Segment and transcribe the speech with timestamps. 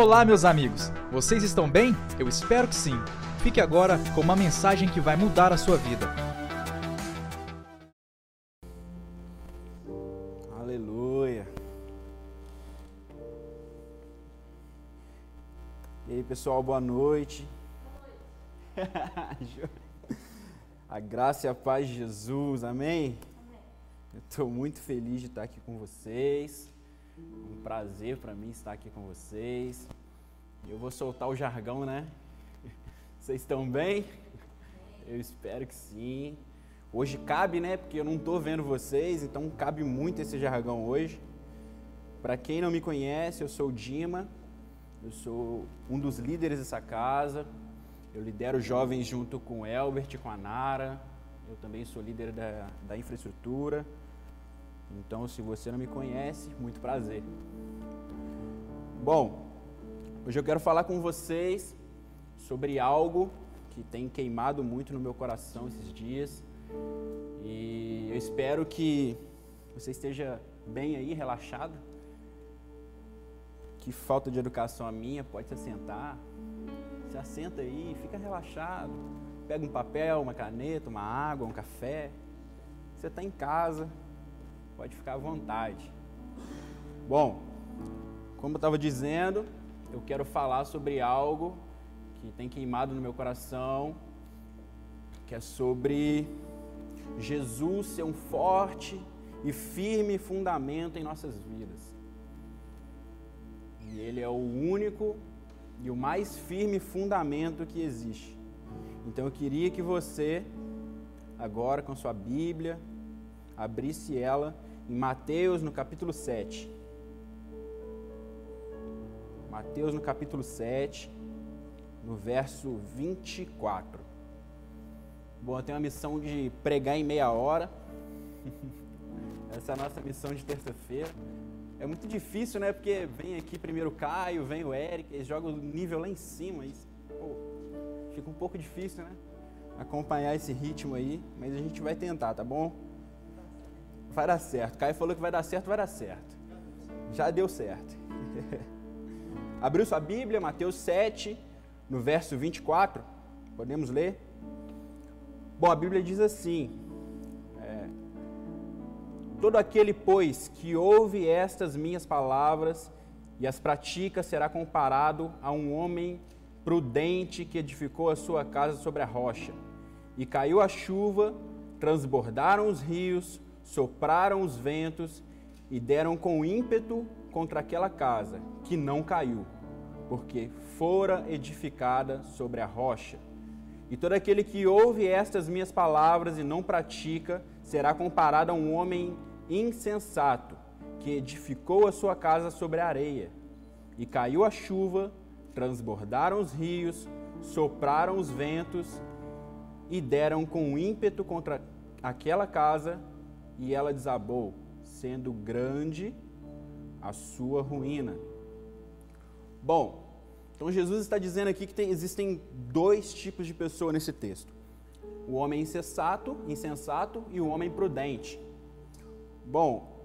[0.00, 0.92] Olá, meus amigos!
[1.10, 1.92] Vocês estão bem?
[2.20, 2.94] Eu espero que sim.
[3.42, 6.06] Fique agora com uma mensagem que vai mudar a sua vida.
[10.56, 11.48] Aleluia.
[16.06, 17.44] E aí, pessoal, boa noite.
[20.88, 23.18] a graça e a paz de Jesus, amém?
[24.14, 26.70] Eu estou muito feliz de estar aqui com vocês.
[27.18, 29.88] Um prazer para mim estar aqui com vocês.
[30.68, 32.06] Eu vou soltar o jargão, né?
[33.18, 34.04] Vocês estão bem?
[35.06, 36.36] Eu espero que sim.
[36.92, 37.76] Hoje cabe, né?
[37.76, 41.20] Porque eu não estou vendo vocês, então cabe muito esse jargão hoje.
[42.22, 44.28] Para quem não me conhece, eu sou o Dima.
[45.02, 47.46] Eu sou um dos líderes dessa casa.
[48.14, 51.00] Eu lidero jovens junto com o Elbert, com a Nara.
[51.48, 53.86] Eu também sou líder da, da infraestrutura.
[54.96, 57.22] Então, se você não me conhece, muito prazer.
[59.02, 59.46] Bom,
[60.26, 61.76] hoje eu quero falar com vocês
[62.36, 63.30] sobre algo
[63.70, 66.42] que tem queimado muito no meu coração esses dias.
[67.44, 69.16] E eu espero que
[69.74, 71.74] você esteja bem aí, relaxado.
[73.80, 76.18] Que falta de educação a minha, pode se assentar.
[77.10, 78.92] Se assenta aí, fica relaxado.
[79.46, 82.10] Pega um papel, uma caneta, uma água, um café.
[82.96, 83.88] Você está em casa,
[84.78, 85.90] Pode ficar à vontade.
[87.08, 87.42] Bom,
[88.36, 89.44] como eu estava dizendo,
[89.92, 91.58] eu quero falar sobre algo
[92.14, 93.96] que tem queimado no meu coração,
[95.26, 96.28] que é sobre
[97.18, 99.04] Jesus ser um forte
[99.42, 101.80] e firme fundamento em nossas vidas.
[103.84, 105.16] E Ele é o único
[105.82, 108.38] e o mais firme fundamento que existe.
[109.08, 110.46] Então eu queria que você,
[111.36, 112.78] agora com sua Bíblia,
[113.56, 116.70] abrisse ela em Mateus, no capítulo 7.
[119.50, 121.10] Mateus, no capítulo 7,
[122.02, 124.00] no verso 24.
[125.42, 127.70] Bom, eu tenho a missão de pregar em meia hora.
[129.54, 131.08] Essa é a nossa missão de terça-feira.
[131.78, 132.72] É muito difícil, né?
[132.72, 136.16] Porque vem aqui primeiro o Caio, vem o Eric, eles jogam o nível lá em
[136.16, 136.64] cima.
[136.64, 136.72] E,
[137.08, 137.36] pô,
[138.14, 139.10] fica um pouco difícil, né?
[139.78, 142.87] Acompanhar esse ritmo aí, mas a gente vai tentar, tá bom?
[144.10, 144.78] Vai dar certo.
[144.78, 146.36] Caio falou que vai dar certo, vai dar certo.
[147.12, 147.96] Já deu certo.
[149.60, 151.38] Abriu sua Bíblia, Mateus 7,
[151.88, 153.02] no verso 24.
[153.56, 154.20] Podemos ler?
[155.58, 156.70] Bom, a Bíblia diz assim:
[157.60, 157.88] é,
[159.40, 162.92] Todo aquele, pois, que ouve estas minhas palavras
[163.40, 166.20] e as pratica será comparado a um homem
[166.64, 169.52] prudente que edificou a sua casa sobre a rocha.
[170.16, 171.34] E caiu a chuva,
[171.80, 175.22] transbordaram os rios, sopraram os ventos
[175.70, 179.44] e deram com ímpeto contra aquela casa, que não caiu,
[180.08, 183.18] porque fora edificada sobre a rocha.
[183.90, 188.72] E todo aquele que ouve estas minhas palavras e não pratica, será comparado a um
[188.72, 189.16] homem
[189.50, 190.56] insensato,
[191.00, 193.30] que edificou a sua casa sobre a areia.
[193.98, 195.12] E caiu a chuva,
[195.54, 197.06] transbordaram os rios,
[197.42, 199.00] sopraram os ventos
[199.90, 201.60] e deram com ímpeto contra
[202.02, 202.98] aquela casa
[203.58, 204.54] e ela desabou,
[204.84, 206.14] sendo grande
[207.02, 208.16] a sua ruína.
[209.62, 210.08] Bom,
[210.54, 214.52] então Jesus está dizendo aqui que tem, existem dois tipos de pessoa nesse texto:
[215.26, 218.40] o homem insensato, insensato e o homem prudente.
[219.44, 219.98] Bom,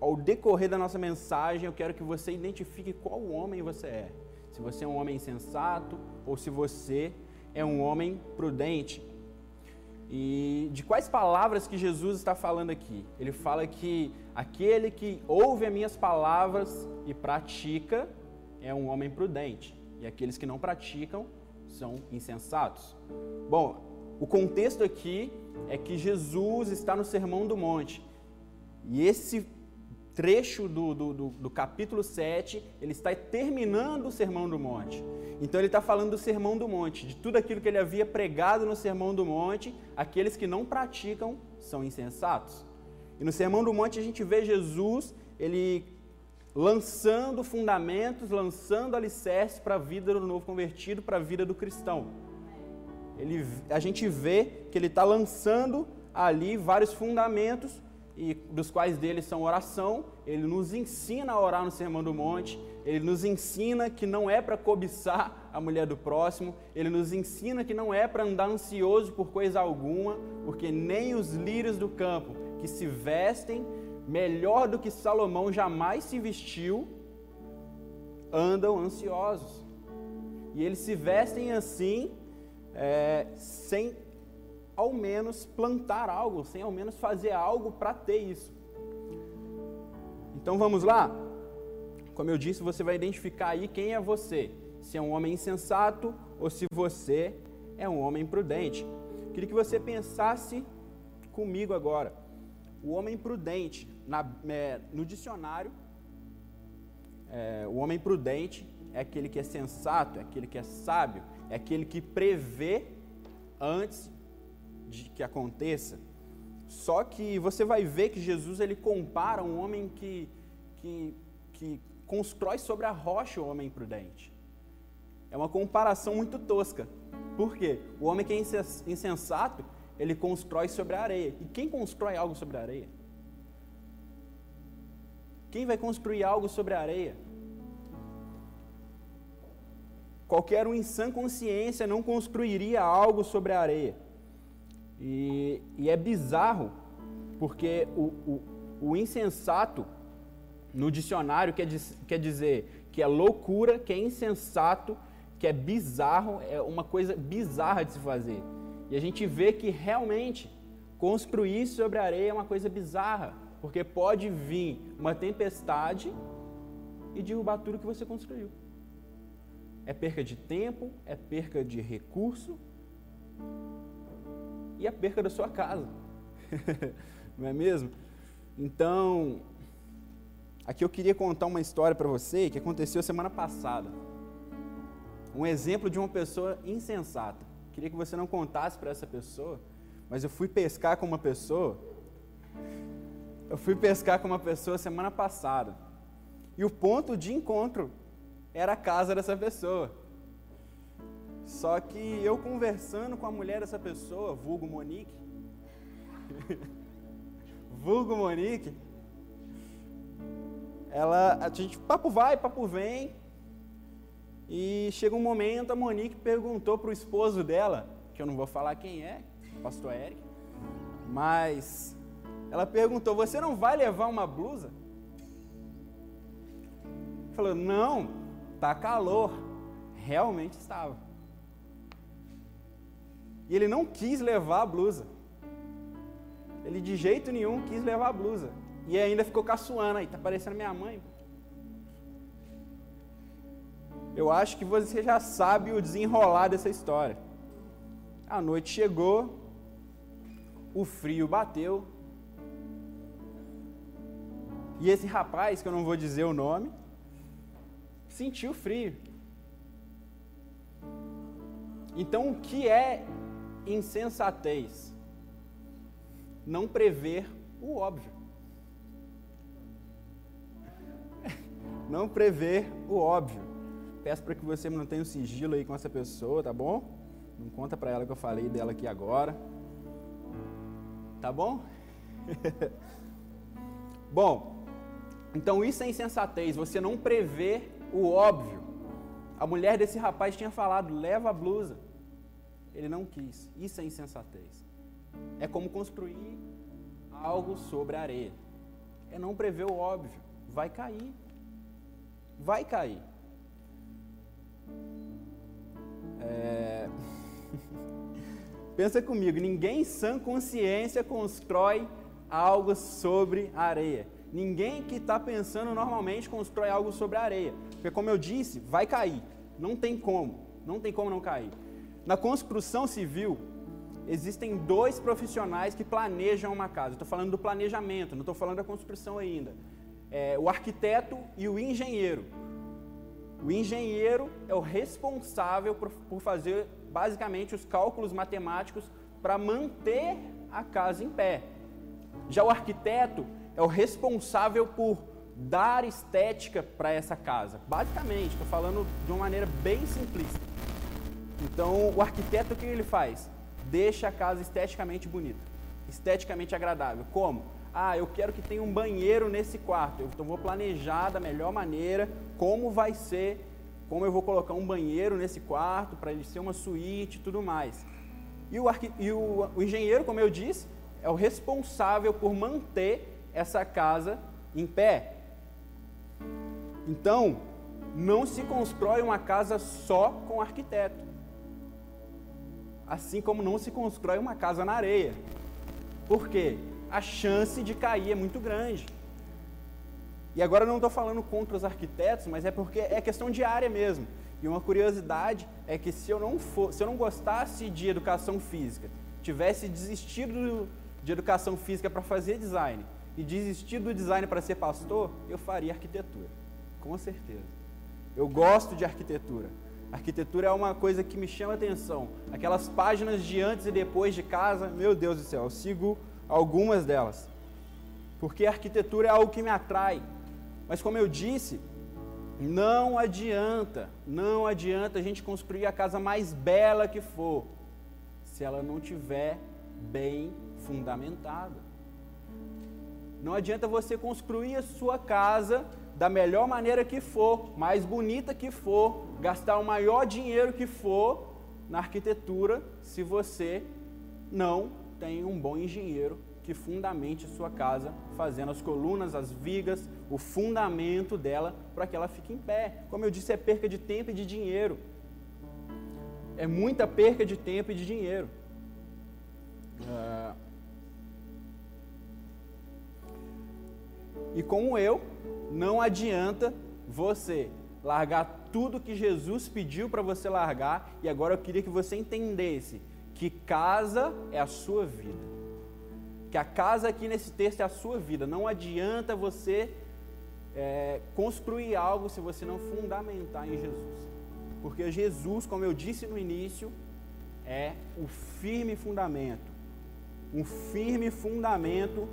[0.00, 4.12] ao decorrer da nossa mensagem, eu quero que você identifique qual homem você é.
[4.52, 7.12] Se você é um homem insensato ou se você
[7.54, 9.02] é um homem prudente.
[10.12, 13.06] E de quais palavras que Jesus está falando aqui?
[13.18, 18.08] Ele fala que aquele que ouve as minhas palavras e pratica
[18.60, 21.26] é um homem prudente, e aqueles que não praticam
[21.68, 22.96] são insensatos.
[23.48, 25.32] Bom, o contexto aqui
[25.68, 28.04] é que Jesus está no Sermão do Monte.
[28.84, 29.46] E esse
[30.14, 35.02] trecho do, do, do, do capítulo 7, ele está terminando o Sermão do Monte.
[35.40, 38.66] Então ele está falando do Sermão do Monte, de tudo aquilo que ele havia pregado
[38.66, 42.64] no Sermão do Monte, aqueles que não praticam são insensatos.
[43.18, 45.84] E no Sermão do Monte a gente vê Jesus, ele
[46.54, 52.08] lançando fundamentos, lançando alicerces para a vida do novo convertido, para a vida do cristão.
[53.18, 57.80] Ele, a gente vê que ele está lançando ali vários fundamentos
[58.20, 60.04] e dos quais deles são oração.
[60.26, 62.60] Ele nos ensina a orar no Sermão do Monte.
[62.84, 66.54] Ele nos ensina que não é para cobiçar a mulher do próximo.
[66.76, 71.32] Ele nos ensina que não é para andar ansioso por coisa alguma, porque nem os
[71.32, 73.66] lírios do campo que se vestem
[74.06, 76.86] melhor do que Salomão jamais se vestiu.
[78.30, 79.66] andam ansiosos.
[80.54, 82.12] E eles se vestem assim,
[82.74, 83.96] é, sem
[84.80, 88.50] ao menos plantar algo, sem ao menos fazer algo para ter isso.
[90.36, 91.02] Então vamos lá?
[92.14, 94.42] Como eu disse, você vai identificar aí quem é você.
[94.80, 97.34] Se é um homem insensato ou se você
[97.76, 98.86] é um homem prudente.
[99.34, 100.64] Queria que você pensasse
[101.30, 102.14] comigo agora.
[102.82, 105.70] O homem prudente, na, é, no dicionário,
[107.28, 111.56] é, o homem prudente é aquele que é sensato, é aquele que é sábio, é
[111.56, 112.86] aquele que prevê
[113.60, 114.10] antes
[114.90, 115.98] de que aconteça.
[116.68, 120.28] Só que você vai ver que Jesus ele compara um homem que,
[120.76, 121.16] que,
[121.52, 124.32] que constrói sobre a rocha o homem prudente.
[125.30, 126.88] É uma comparação muito tosca.
[127.36, 127.80] Por quê?
[128.00, 128.38] O homem que é
[128.86, 129.64] insensato,
[129.98, 131.34] ele constrói sobre a areia.
[131.40, 132.88] E quem constrói algo sobre a areia?
[135.50, 137.16] Quem vai construir algo sobre a areia?
[140.28, 143.96] Qualquer um em sã consciência não construiria algo sobre a areia.
[145.00, 146.70] E, e é bizarro,
[147.38, 148.42] porque o, o,
[148.80, 149.86] o, insensato,
[150.74, 151.66] no dicionário, quer,
[152.06, 154.96] quer dizer que é loucura, que é insensato,
[155.38, 158.42] que é bizarro, é uma coisa bizarra de se fazer.
[158.90, 160.50] E a gente vê que realmente
[160.98, 166.12] construir sobre a areia é uma coisa bizarra, porque pode vir uma tempestade
[167.14, 168.50] e derrubar tudo que você construiu
[169.90, 172.58] é perca de tempo, é perca de recurso
[174.80, 175.86] e é perca da sua casa.
[177.36, 177.90] Não é mesmo?
[178.58, 179.40] Então,
[180.66, 183.90] aqui eu queria contar uma história para você que aconteceu semana passada.
[185.36, 187.44] Um exemplo de uma pessoa insensata.
[187.72, 189.60] Queria que você não contasse para essa pessoa,
[190.08, 191.78] mas eu fui pescar com uma pessoa.
[193.48, 195.76] Eu fui pescar com uma pessoa semana passada.
[196.58, 197.90] E o ponto de encontro
[198.52, 199.94] era a casa dessa pessoa.
[201.50, 205.12] Só que eu conversando com a mulher dessa pessoa, vulgo Monique,
[207.82, 208.72] vulgo Monique,
[210.90, 213.14] ela, a gente, papo vai, papo vem,
[214.48, 218.46] e chega um momento, a Monique perguntou para o esposo dela, que eu não vou
[218.46, 219.22] falar quem é,
[219.62, 220.22] pastor Eric,
[221.08, 221.96] mas
[222.50, 224.70] ela perguntou, você não vai levar uma blusa?
[227.34, 228.08] Falou, não,
[228.60, 229.32] Tá calor.
[229.96, 231.09] Realmente estava.
[233.50, 235.04] E ele não quis levar a blusa.
[236.64, 238.48] Ele de jeito nenhum quis levar a blusa.
[238.86, 241.02] E ainda ficou caçoando aí, tá parecendo minha mãe.
[244.14, 247.18] Eu acho que você já sabe o desenrolar dessa história.
[248.28, 249.18] A noite chegou,
[250.72, 251.88] o frio bateu.
[254.78, 256.70] E esse rapaz, que eu não vou dizer o nome,
[258.06, 258.94] sentiu frio.
[261.96, 263.04] Então, o que é
[263.66, 264.94] insensatez?
[266.46, 267.30] Não prever
[267.60, 268.12] o óbvio.
[271.88, 273.42] Não prever o óbvio.
[274.02, 276.98] Peço para que você mantenha o sigilo aí com essa pessoa, tá bom?
[277.38, 279.36] Não conta para ela que eu falei dela aqui agora.
[281.20, 281.62] Tá bom?
[284.10, 284.64] bom,
[285.34, 288.60] então isso é insensatez, você não prever o óbvio.
[289.38, 291.78] A mulher desse rapaz tinha falado: leva a blusa.
[292.74, 293.50] Ele não quis.
[293.56, 294.64] Isso é insensatez.
[295.38, 296.38] É como construir
[297.12, 298.32] algo sobre a areia.
[299.10, 300.20] É não prever o óbvio.
[300.52, 301.12] Vai cair.
[302.38, 303.00] Vai cair.
[306.20, 306.88] É...
[308.76, 311.86] Pensa comigo, ninguém sã consciência constrói
[312.30, 314.06] algo sobre a areia.
[314.32, 317.54] Ninguém que está pensando normalmente constrói algo sobre a areia.
[317.72, 319.20] Porque, como eu disse, vai cair.
[319.58, 320.46] Não tem como.
[320.64, 321.50] Não tem como não cair.
[322.06, 323.38] Na construção civil,
[324.08, 326.94] existem dois profissionais que planejam uma casa.
[326.94, 329.54] Estou falando do planejamento, não estou falando da construção ainda.
[330.10, 332.24] É, o arquiteto e o engenheiro.
[333.42, 338.90] O engenheiro é o responsável por, por fazer basicamente os cálculos matemáticos
[339.22, 340.18] para manter
[340.50, 341.42] a casa em pé.
[342.28, 343.24] Já o arquiteto
[343.56, 344.98] é o responsável por
[345.36, 347.60] dar estética para essa casa.
[347.66, 350.40] Basicamente, estou falando de uma maneira bem simplista.
[351.42, 353.28] Então, o arquiteto o que ele faz?
[353.66, 355.40] Deixa a casa esteticamente bonita,
[355.88, 357.04] esteticamente agradável.
[357.12, 357.44] Como?
[357.72, 360.02] Ah, eu quero que tenha um banheiro nesse quarto.
[360.02, 363.44] Então, vou planejar da melhor maneira como vai ser,
[363.88, 367.40] como eu vou colocar um banheiro nesse quarto para ele ser uma suíte e tudo
[367.42, 367.86] mais.
[368.50, 368.64] E, o,
[368.98, 370.66] e o, o engenheiro, como eu disse,
[371.02, 374.18] é o responsável por manter essa casa
[374.54, 375.14] em pé.
[376.88, 377.36] Então,
[377.94, 381.09] não se constrói uma casa só com arquiteto.
[382.90, 385.14] Assim como não se constrói uma casa na areia.
[386.08, 386.58] Por quê?
[386.90, 388.84] A chance de cair é muito grande.
[390.34, 393.44] E agora eu não estou falando contra os arquitetos, mas é porque é questão de
[393.44, 394.06] área mesmo.
[394.42, 398.40] E uma curiosidade é que se eu não for, se eu não gostasse de educação
[398.40, 398.90] física,
[399.22, 400.68] tivesse desistido
[401.04, 402.84] de educação física para fazer design
[403.16, 406.26] e desistido do design para ser pastor, eu faria arquitetura.
[406.80, 407.44] Com certeza.
[408.16, 409.48] Eu gosto de arquitetura.
[409.92, 412.08] Arquitetura é uma coisa que me chama atenção.
[412.32, 416.84] Aquelas páginas de antes e depois de casa, meu Deus do céu, eu sigo algumas
[416.84, 417.28] delas.
[418.20, 420.00] Porque a arquitetura é algo que me atrai.
[420.68, 421.58] Mas como eu disse,
[422.38, 427.44] não adianta, não adianta a gente construir a casa mais bela que for,
[428.24, 429.38] se ela não tiver
[429.80, 430.32] bem
[430.66, 431.56] fundamentada.
[433.22, 435.66] Não adianta você construir a sua casa
[435.96, 441.28] da melhor maneira que for, mais bonita que for, gastar o maior dinheiro que for
[441.68, 443.62] na arquitetura, se você
[444.30, 450.18] não tem um bom engenheiro que fundamente sua casa, fazendo as colunas, as vigas, o
[450.18, 452.84] fundamento dela para que ela fique em pé.
[452.90, 454.78] Como eu disse, é perca de tempo e de dinheiro.
[456.36, 458.28] É muita perca de tempo e de dinheiro.
[459.82, 460.34] Uh...
[464.34, 465.00] E como eu,
[465.50, 466.54] não adianta
[466.88, 467.50] você
[467.82, 472.80] largar tudo que Jesus pediu para você largar, e agora eu queria que você entendesse
[473.14, 475.18] que casa é a sua vida.
[476.30, 478.26] Que a casa aqui nesse texto é a sua vida.
[478.26, 479.70] Não adianta você
[480.54, 484.10] é, construir algo se você não fundamentar em Jesus.
[484.62, 486.70] Porque Jesus, como eu disse no início,
[487.46, 489.50] é o firme fundamento.
[490.32, 492.08] Um firme fundamento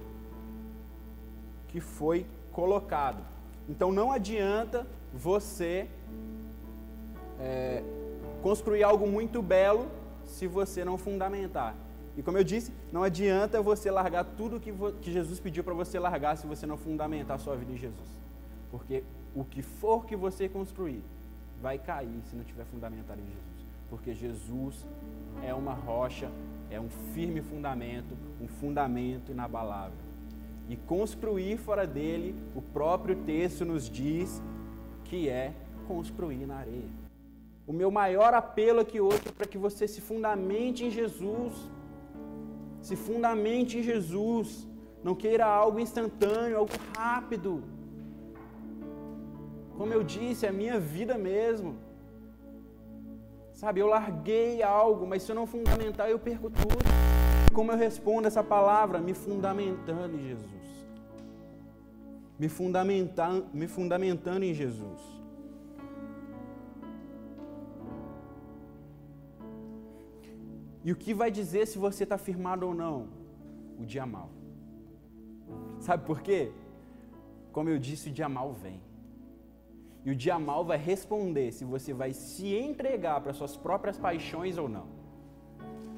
[1.67, 3.23] que foi colocado.
[3.69, 5.87] Então não adianta você
[7.39, 7.83] é,
[8.41, 9.87] construir algo muito belo
[10.25, 11.75] se você não fundamentar.
[12.17, 15.99] E como eu disse, não adianta você largar tudo que, que Jesus pediu para você
[15.99, 18.07] largar se você não fundamentar a sua vida em Jesus.
[18.71, 19.03] Porque
[19.35, 21.03] o que for que você construir
[21.61, 23.67] vai cair se não tiver fundamentado em Jesus.
[23.89, 24.85] Porque Jesus
[25.43, 26.29] é uma rocha,
[26.69, 29.97] é um firme fundamento, um fundamento inabalável.
[30.67, 34.41] E construir fora dele, o próprio texto nos diz
[35.09, 35.53] que é
[35.87, 37.07] construir na areia.
[37.65, 41.53] O meu maior apelo aqui hoje é para que você se fundamente em Jesus,
[42.81, 44.67] se fundamente em Jesus.
[45.03, 47.63] Não queira algo instantâneo, algo rápido.
[49.77, 51.75] Como eu disse, é a minha vida mesmo.
[53.53, 56.85] Sabe, eu larguei algo, mas se eu não fundamentar, eu perco tudo.
[57.53, 58.99] Como eu respondo essa palavra?
[58.99, 60.56] Me fundamentando em Jesus.
[62.39, 65.01] Me, fundamentar, me fundamentando em Jesus.
[70.83, 73.07] E o que vai dizer se você está firmado ou não?
[73.79, 74.29] O dia mal.
[75.79, 76.51] Sabe por quê?
[77.51, 78.79] Como eu disse, o dia mal vem.
[80.05, 84.57] E o dia mal vai responder se você vai se entregar para suas próprias paixões
[84.57, 84.87] ou não.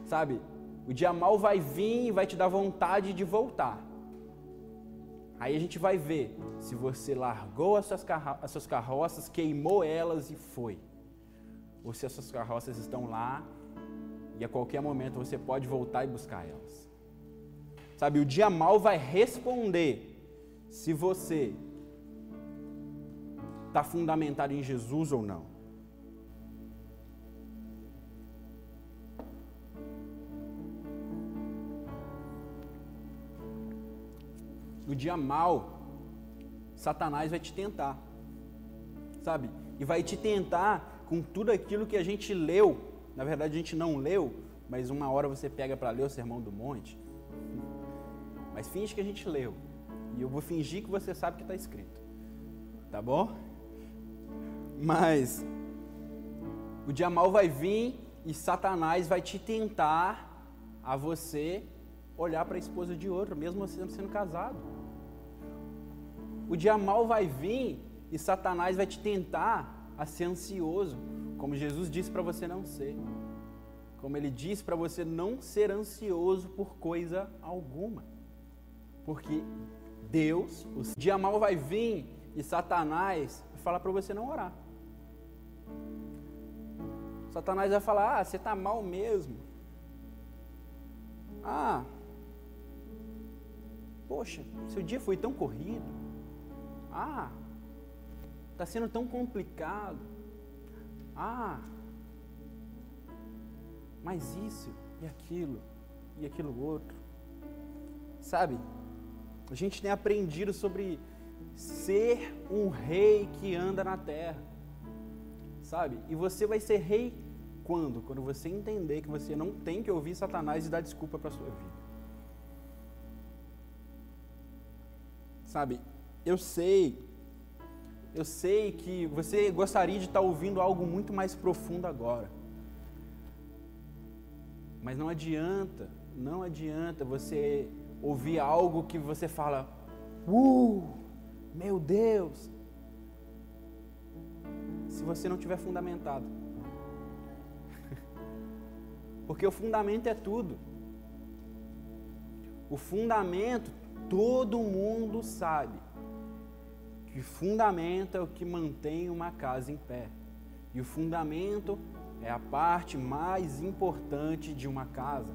[0.05, 0.41] Sabe?
[0.87, 3.79] O dia mal vai vir e vai te dar vontade de voltar.
[5.39, 8.05] Aí a gente vai ver se você largou as suas,
[8.41, 10.77] as suas carroças, queimou elas e foi.
[11.83, 13.43] Ou se as suas carroças estão lá
[14.37, 16.89] e a qualquer momento você pode voltar e buscar elas.
[17.95, 20.17] Sabe, o dia mal vai responder
[20.69, 21.53] se você
[23.67, 25.48] está fundamentado em Jesus ou não.
[34.89, 35.53] No dia mal,
[36.75, 37.97] Satanás vai te tentar,
[39.21, 39.49] sabe?
[39.79, 43.75] E vai te tentar com tudo aquilo que a gente leu na verdade, a gente
[43.75, 44.33] não leu,
[44.69, 46.97] mas uma hora você pega para ler o Sermão do Monte.
[48.53, 49.53] Mas finge que a gente leu.
[50.17, 51.99] E eu vou fingir que você sabe que está escrito.
[52.89, 53.35] Tá bom?
[54.81, 55.45] Mas
[56.87, 60.47] o dia mal vai vir e Satanás vai te tentar
[60.81, 61.61] a você
[62.17, 64.57] olhar para a esposa de outro, mesmo você sendo casado.
[66.49, 67.79] O dia mal vai vir
[68.11, 70.97] e Satanás vai te tentar a ser ansioso
[71.39, 72.95] como Jesus disse para você não ser.
[74.01, 78.03] Como ele disse para você não ser ansioso por coisa alguma.
[79.05, 79.41] Porque
[80.11, 84.53] Deus, o dia mal vai vir e Satanás vai falar para você não orar.
[87.31, 89.37] Satanás vai falar: "Ah, você está mal mesmo".
[91.43, 91.85] Ah,
[94.07, 96.08] poxa, seu dia foi tão corrido.
[97.01, 97.31] Ah,
[98.59, 99.97] Está sendo tão complicado.
[101.15, 101.61] Ah,
[104.03, 104.69] mas isso
[105.01, 105.61] e aquilo
[106.17, 106.97] e aquilo outro.
[108.19, 108.59] Sabe?
[109.49, 110.99] A gente tem aprendido sobre
[111.55, 114.43] ser um rei que anda na terra.
[115.61, 115.97] Sabe?
[116.09, 117.13] E você vai ser rei
[117.63, 118.01] quando?
[118.01, 121.45] Quando você entender que você não tem que ouvir Satanás e dar desculpa para sua
[121.45, 121.79] vida.
[125.45, 125.79] Sabe?
[126.25, 127.09] Eu sei
[128.13, 132.29] eu sei que você gostaria de estar ouvindo algo muito mais profundo agora.
[134.81, 137.69] Mas não adianta, não adianta você
[138.01, 139.69] ouvir algo que você fala,
[140.27, 140.83] uh,
[141.53, 142.49] meu Deus,
[144.87, 146.25] se você não tiver fundamentado.
[149.27, 150.57] Porque o fundamento é tudo.
[152.69, 153.71] O fundamento
[154.09, 155.79] todo mundo sabe
[157.19, 160.07] que fundamento é o que mantém uma casa em pé.
[160.73, 161.77] E o fundamento
[162.21, 165.33] é a parte mais importante de uma casa.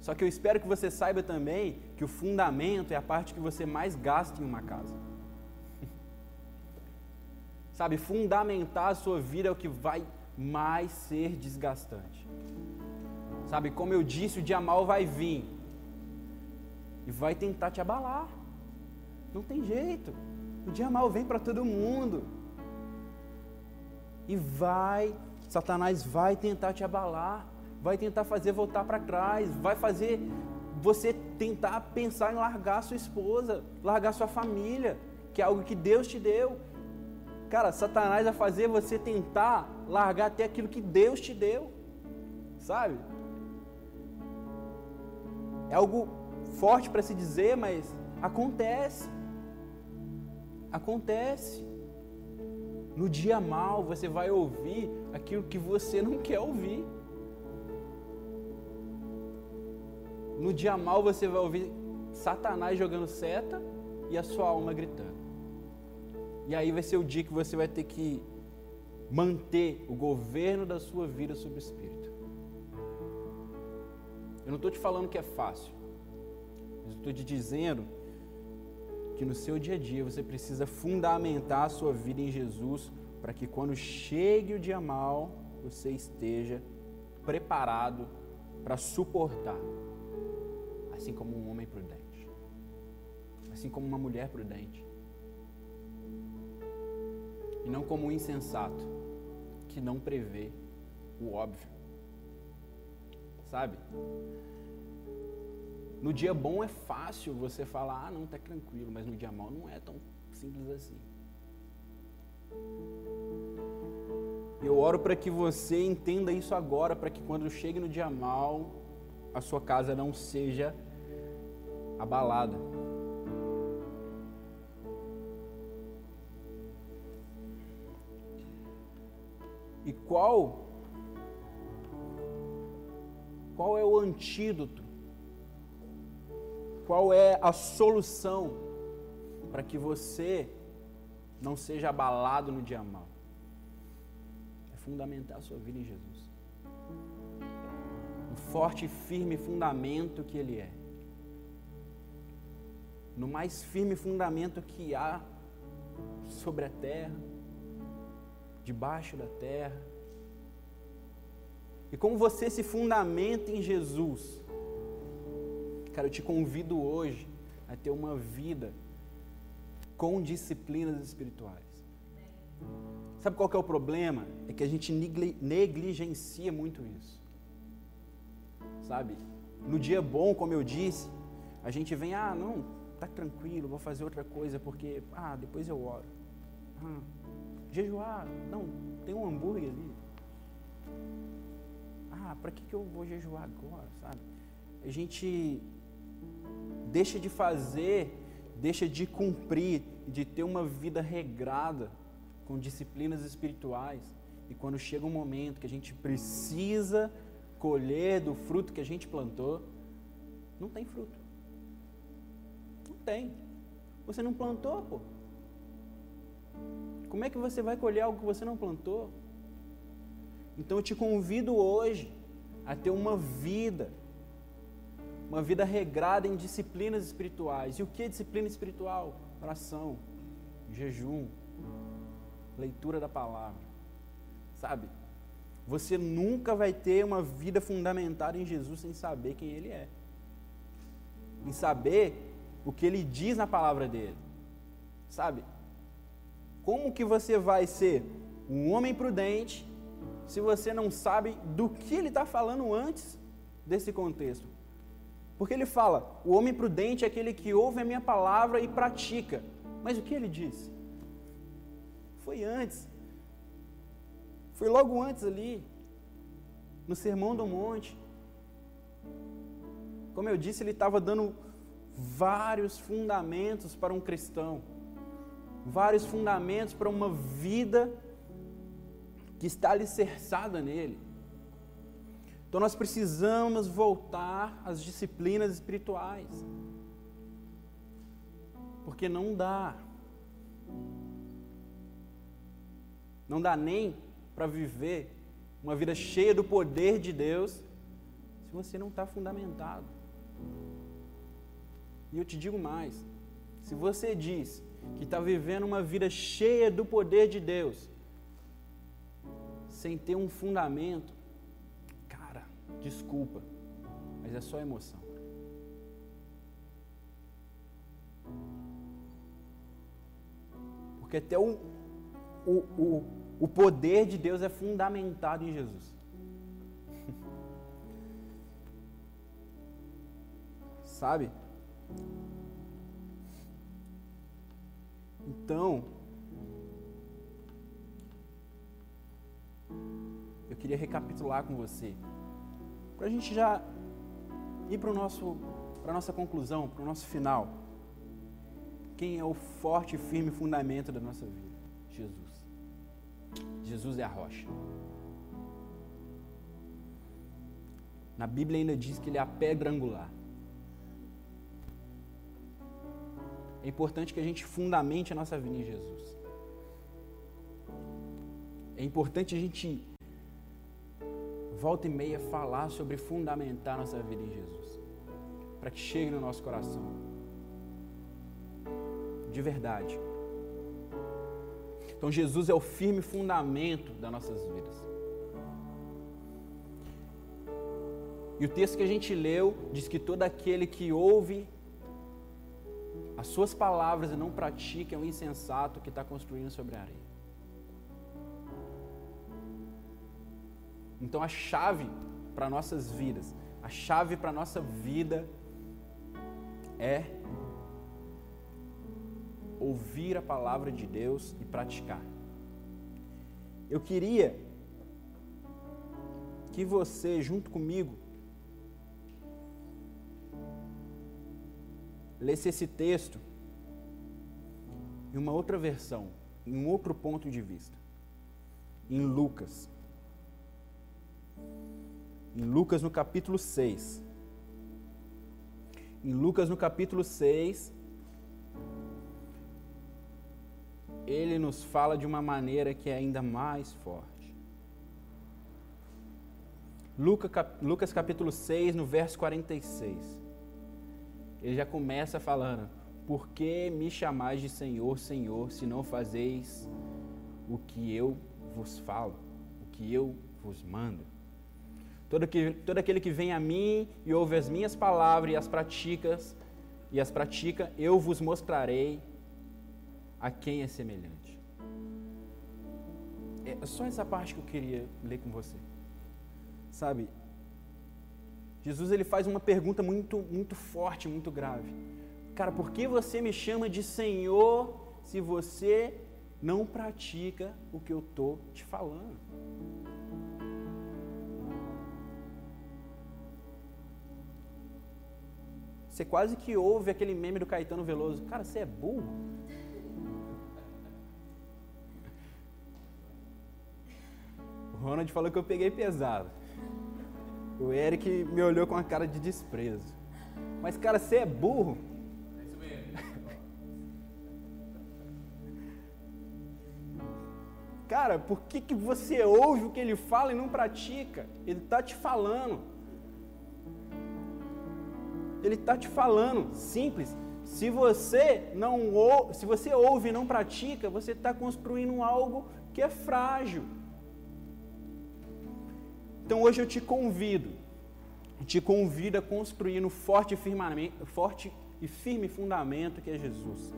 [0.00, 3.38] Só que eu espero que você saiba também que o fundamento é a parte que
[3.38, 4.96] você mais gasta em uma casa.
[7.72, 10.04] Sabe, fundamentar a sua vida é o que vai
[10.36, 12.26] mais ser desgastante.
[13.46, 15.44] Sabe, como eu disse, o dia mal vai vir
[17.06, 18.26] e vai tentar te abalar.
[19.32, 20.12] Não tem jeito.
[20.66, 22.24] O dia mal vem para todo mundo.
[24.26, 25.14] E vai,
[25.48, 27.46] Satanás vai tentar te abalar
[27.86, 30.20] vai tentar fazer voltar para trás, vai fazer
[30.82, 34.98] você tentar pensar em largar sua esposa, largar sua família,
[35.32, 36.58] que é algo que Deus te deu.
[37.48, 41.70] Cara, Satanás vai fazer você tentar largar até aquilo que Deus te deu,
[42.58, 42.98] sabe?
[45.70, 46.08] É algo
[46.58, 49.08] forte para se dizer, mas acontece.
[50.70, 51.64] Acontece.
[52.96, 56.84] No dia mal você vai ouvir aquilo que você não quer ouvir.
[60.38, 61.72] No dia mal você vai ouvir
[62.12, 63.62] Satanás jogando seta
[64.10, 65.16] e a sua alma gritando.
[66.48, 68.22] E aí vai ser o dia que você vai ter que
[69.10, 72.10] manter o governo da sua vida sobre o Espírito.
[74.44, 75.72] Eu não estou te falando que é fácil,
[76.88, 77.84] estou te dizendo
[79.16, 83.32] que no seu dia a dia você precisa fundamentar a sua vida em Jesus para
[83.32, 85.30] que quando chegue o dia mal
[85.62, 86.62] você esteja
[87.24, 88.06] preparado
[88.62, 89.58] para suportar
[90.94, 92.28] assim como um homem prudente,
[93.52, 94.84] assim como uma mulher prudente,
[97.64, 98.82] e não como um insensato
[99.68, 100.50] que não prevê
[101.20, 101.68] o óbvio.
[103.50, 103.76] Sabe?
[106.00, 109.50] No dia bom é fácil você falar, ah, não, tá tranquilo, mas no dia mal
[109.50, 109.96] não é tão
[110.32, 110.98] simples assim.
[114.62, 118.72] Eu oro para que você entenda isso agora, para que quando chegue no dia mal,
[119.32, 120.74] a sua casa não seja
[121.98, 122.56] abalada.
[129.84, 130.66] E qual
[133.56, 134.85] qual é o antídoto?
[136.86, 138.52] Qual é a solução
[139.50, 140.48] para que você
[141.40, 143.08] não seja abalado no dia mal?
[144.72, 146.30] É fundamentar a sua vida em Jesus.
[148.32, 150.70] Um forte e firme fundamento que Ele é
[153.16, 155.20] no mais firme fundamento que há
[156.28, 157.16] sobre a terra,
[158.62, 159.80] debaixo da terra.
[161.90, 164.42] E como você se fundamenta em Jesus,
[165.96, 167.26] cara, eu te convido hoje
[167.66, 168.70] a ter uma vida
[169.96, 171.64] com disciplinas espirituais.
[173.22, 174.26] Sabe qual que é o problema?
[174.46, 177.18] É que a gente negligencia muito isso.
[178.82, 179.16] Sabe?
[179.66, 181.08] No dia bom, como eu disse,
[181.64, 182.62] a gente vem, ah, não,
[183.00, 186.04] tá tranquilo, vou fazer outra coisa porque, ah, depois eu oro.
[186.84, 187.00] Ah,
[187.72, 188.68] jejuar, não,
[189.06, 189.90] tem um hambúrguer ali.
[192.12, 194.20] Ah, para que, que eu vou jejuar agora, sabe?
[194.84, 195.62] A gente
[196.92, 198.16] deixa de fazer,
[198.56, 201.90] deixa de cumprir, de ter uma vida regrada
[202.46, 204.02] com disciplinas espirituais.
[204.48, 207.12] E quando chega um momento que a gente precisa
[207.58, 209.62] colher do fruto que a gente plantou,
[210.60, 211.26] não tem fruto
[213.06, 213.32] tem.
[214.04, 215.00] Você não plantou, pô.
[217.08, 219.10] Como é que você vai colher algo que você não plantou?
[220.58, 222.12] Então eu te convido hoje
[222.64, 223.90] a ter uma vida,
[225.28, 227.78] uma vida regrada em disciplinas espirituais.
[227.78, 229.14] E o que é disciplina espiritual?
[229.42, 229.98] Oração,
[230.72, 231.28] jejum,
[232.56, 233.60] leitura da palavra.
[234.56, 234.88] Sabe?
[235.66, 239.88] Você nunca vai ter uma vida fundamentada em Jesus sem saber quem Ele é.
[241.44, 242.32] Em saber
[242.64, 244.16] o que Ele diz na palavra dele.
[245.08, 245.42] Sabe?
[246.62, 248.04] Como que você vai ser
[248.48, 249.66] um homem prudente
[250.26, 253.16] se você não sabe do que ele está falando antes
[253.64, 254.55] desse contexto?
[255.38, 259.42] Porque ele fala: o homem prudente é aquele que ouve a minha palavra e pratica.
[259.82, 260.70] Mas o que ele disse?
[262.18, 262.88] Foi antes.
[264.54, 265.62] Foi logo antes ali,
[266.88, 267.96] no Sermão do Monte.
[270.14, 271.34] Como eu disse, ele estava dando
[271.96, 274.62] vários fundamentos para um cristão,
[275.64, 277.92] vários fundamentos para uma vida
[279.38, 280.98] que está alicerçada nele.
[282.48, 286.28] Então nós precisamos voltar às disciplinas espirituais.
[288.84, 289.76] Porque não dá.
[293.28, 293.96] Não dá nem
[294.34, 295.10] para viver
[295.62, 297.50] uma vida cheia do poder de Deus
[298.44, 299.84] se você não está fundamentado.
[302.12, 303.04] E eu te digo mais:
[303.62, 304.62] se você diz
[304.96, 307.90] que está vivendo uma vida cheia do poder de Deus,
[309.68, 311.15] sem ter um fundamento,
[312.88, 313.42] desculpa,
[314.22, 315.00] mas é só emoção.
[321.00, 321.58] Porque até o,
[322.46, 322.52] o,
[322.84, 323.04] o,
[323.40, 325.94] o poder de Deus é fundamentado em Jesus.
[330.84, 331.30] Sabe?
[335.26, 335.82] Então,
[340.48, 341.92] eu queria recapitular com você,
[342.96, 343.62] para a gente já
[344.70, 347.48] ir para a nossa conclusão, para o nosso final.
[348.96, 351.56] Quem é o forte e firme fundamento da nossa vida?
[351.90, 352.44] Jesus.
[353.64, 354.46] Jesus é a rocha.
[358.16, 360.10] Na Bíblia ainda diz que ele é a pedra angular.
[363.62, 366.16] É importante que a gente fundamente a nossa vida em Jesus.
[368.76, 369.86] É importante a gente
[371.56, 374.80] volta e meia falar sobre fundamentar nossa vida em Jesus,
[375.60, 376.84] para que chegue no nosso coração
[379.32, 379.98] de verdade.
[381.96, 384.84] Então, Jesus é o firme fundamento das nossas vidas.
[388.38, 391.48] E o texto que a gente leu diz que todo aquele que ouve
[393.16, 397.05] as suas palavras e não pratica é um insensato que está construindo sobre a areia.
[401.00, 401.88] Então, a chave
[402.34, 405.28] para nossas vidas, a chave para nossa vida
[406.78, 407.04] é
[409.58, 412.02] ouvir a palavra de Deus e praticar.
[413.68, 414.38] Eu queria
[416.52, 417.94] que você, junto comigo,
[422.20, 423.18] lesse esse texto
[425.12, 426.08] em uma outra versão,
[426.46, 427.76] em um outro ponto de vista.
[428.88, 429.68] Em Lucas.
[432.36, 434.04] Em Lucas no capítulo 6.
[436.04, 437.72] Em Lucas no capítulo 6,
[441.06, 444.36] ele nos fala de uma maneira que é ainda mais forte.
[446.98, 450.20] Lucas capítulo 6, no verso 46.
[451.40, 452.68] Ele já começa falando:
[453.06, 456.68] Por que me chamais de Senhor, Senhor, se não fazeis
[457.48, 458.14] o que eu
[458.54, 459.14] vos falo,
[459.62, 461.15] o que eu vos mando?
[462.08, 465.48] Todo, que, todo aquele que vem a mim e ouve as minhas palavras e as
[465.48, 466.36] praticas,
[466.92, 469.00] e as pratica, eu vos mostrarei
[470.20, 471.38] a quem é semelhante.
[473.44, 475.56] É só essa parte que eu queria ler com você.
[476.70, 477.08] Sabe?
[478.62, 481.72] Jesus ele faz uma pergunta muito muito forte, muito grave.
[482.34, 485.94] Cara, por que você me chama de Senhor se você
[486.42, 489.16] não pratica o que eu tô te falando?
[495.96, 498.22] Você quase que ouve aquele meme do Caetano Veloso.
[498.24, 499.02] Cara, você é burro?
[504.78, 506.28] Ronald falou que eu peguei pesado.
[507.58, 509.94] O Eric me olhou com a cara de desprezo.
[510.60, 511.78] Mas, cara, você é burro.
[512.38, 512.92] É isso mesmo.
[517.88, 521.26] cara, por que, que você ouve o que ele fala e não pratica?
[521.46, 522.75] Ele está te falando.
[525.46, 530.90] Ele está te falando, simples, Se você não ou, se você ouve e não pratica,
[530.90, 532.38] você está construindo algo
[532.74, 533.62] que é frágil.
[536.24, 537.50] Então hoje eu te convido,
[538.44, 540.36] te convido a construir no forte,
[541.04, 543.72] forte e firme fundamento que é Jesus.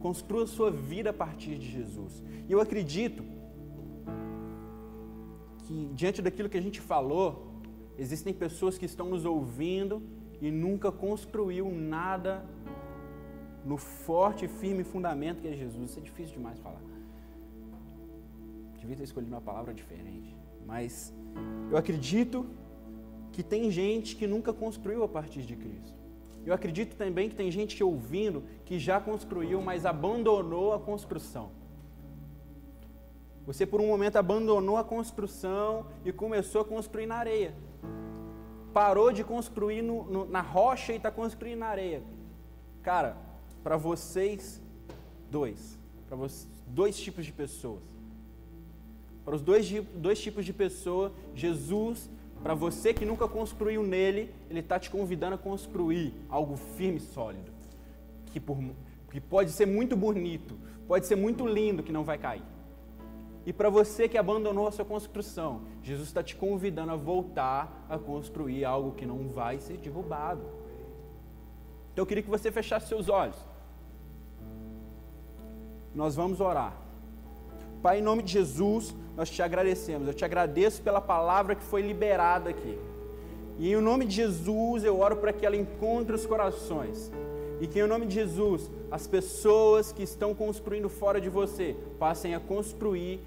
[0.00, 2.22] Construa sua vida a partir de Jesus.
[2.48, 3.22] E eu acredito
[5.68, 7.26] que, diante daquilo que a gente falou,
[7.98, 10.02] existem pessoas que estão nos ouvindo
[10.40, 12.42] e nunca construiu nada
[13.64, 15.90] no forte e firme fundamento que é Jesus.
[15.90, 16.80] Isso é difícil demais falar.
[18.80, 20.34] Devia ter escolhido uma palavra diferente.
[20.64, 21.12] Mas
[21.70, 22.46] eu acredito
[23.30, 25.98] que tem gente que nunca construiu a partir de Cristo.
[26.46, 31.57] Eu acredito também que tem gente que ouvindo que já construiu, mas abandonou a construção.
[33.48, 37.54] Você por um momento abandonou a construção e começou a construir na areia.
[38.74, 42.02] Parou de construir no, no, na rocha e está construindo na areia.
[42.82, 43.16] Cara,
[43.64, 44.60] para vocês
[45.30, 46.18] dois, para
[46.66, 47.82] dois tipos de pessoas.
[49.24, 52.10] Para os dois, dois tipos de pessoa, Jesus
[52.42, 57.00] para você que nunca construiu nele, ele está te convidando a construir algo firme e
[57.00, 57.50] sólido.
[58.26, 58.58] Que, por,
[59.10, 60.56] que pode ser muito bonito,
[60.86, 62.57] pode ser muito lindo, que não vai cair.
[63.48, 67.96] E para você que abandonou a sua construção, Jesus está te convidando a voltar a
[67.96, 70.42] construir algo que não vai ser derrubado.
[71.90, 73.36] Então eu queria que você fechasse seus olhos.
[75.94, 76.76] Nós vamos orar.
[77.82, 80.06] Pai, em nome de Jesus, nós te agradecemos.
[80.06, 82.78] Eu te agradeço pela palavra que foi liberada aqui.
[83.58, 87.10] E em nome de Jesus, eu oro para que ela encontre os corações.
[87.62, 92.34] E que em nome de Jesus, as pessoas que estão construindo fora de você passem
[92.34, 93.22] a construir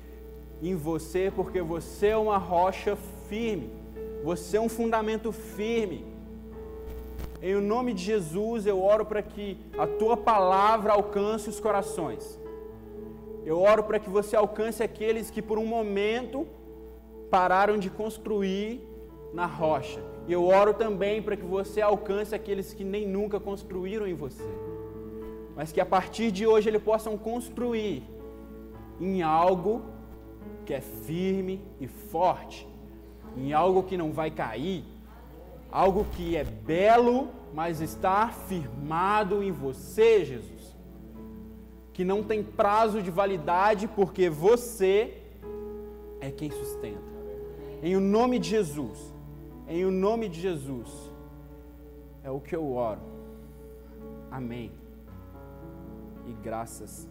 [0.62, 2.96] em você, porque você é uma rocha
[3.28, 3.70] firme.
[4.24, 6.06] Você é um fundamento firme.
[7.42, 12.40] Em nome de Jesus, eu oro para que a tua palavra alcance os corações.
[13.44, 16.46] Eu oro para que você alcance aqueles que por um momento
[17.32, 18.88] pararam de construir
[19.34, 20.00] na rocha.
[20.28, 24.44] E eu oro também para que você alcance aqueles que nem nunca construíram em você.
[25.56, 28.04] Mas que a partir de hoje eles possam construir
[29.00, 29.82] em algo
[30.72, 32.66] que é firme e forte,
[33.36, 34.86] em algo que não vai cair,
[35.70, 40.62] algo que é belo, mas está firmado em você, Jesus
[41.94, 45.22] que não tem prazo de validade, porque você
[46.20, 47.12] é quem sustenta.
[47.84, 49.14] Em o nome de Jesus,
[49.68, 51.12] em o nome de Jesus,
[52.24, 53.02] é o que eu oro.
[54.32, 54.72] Amém.
[56.26, 57.11] E graças a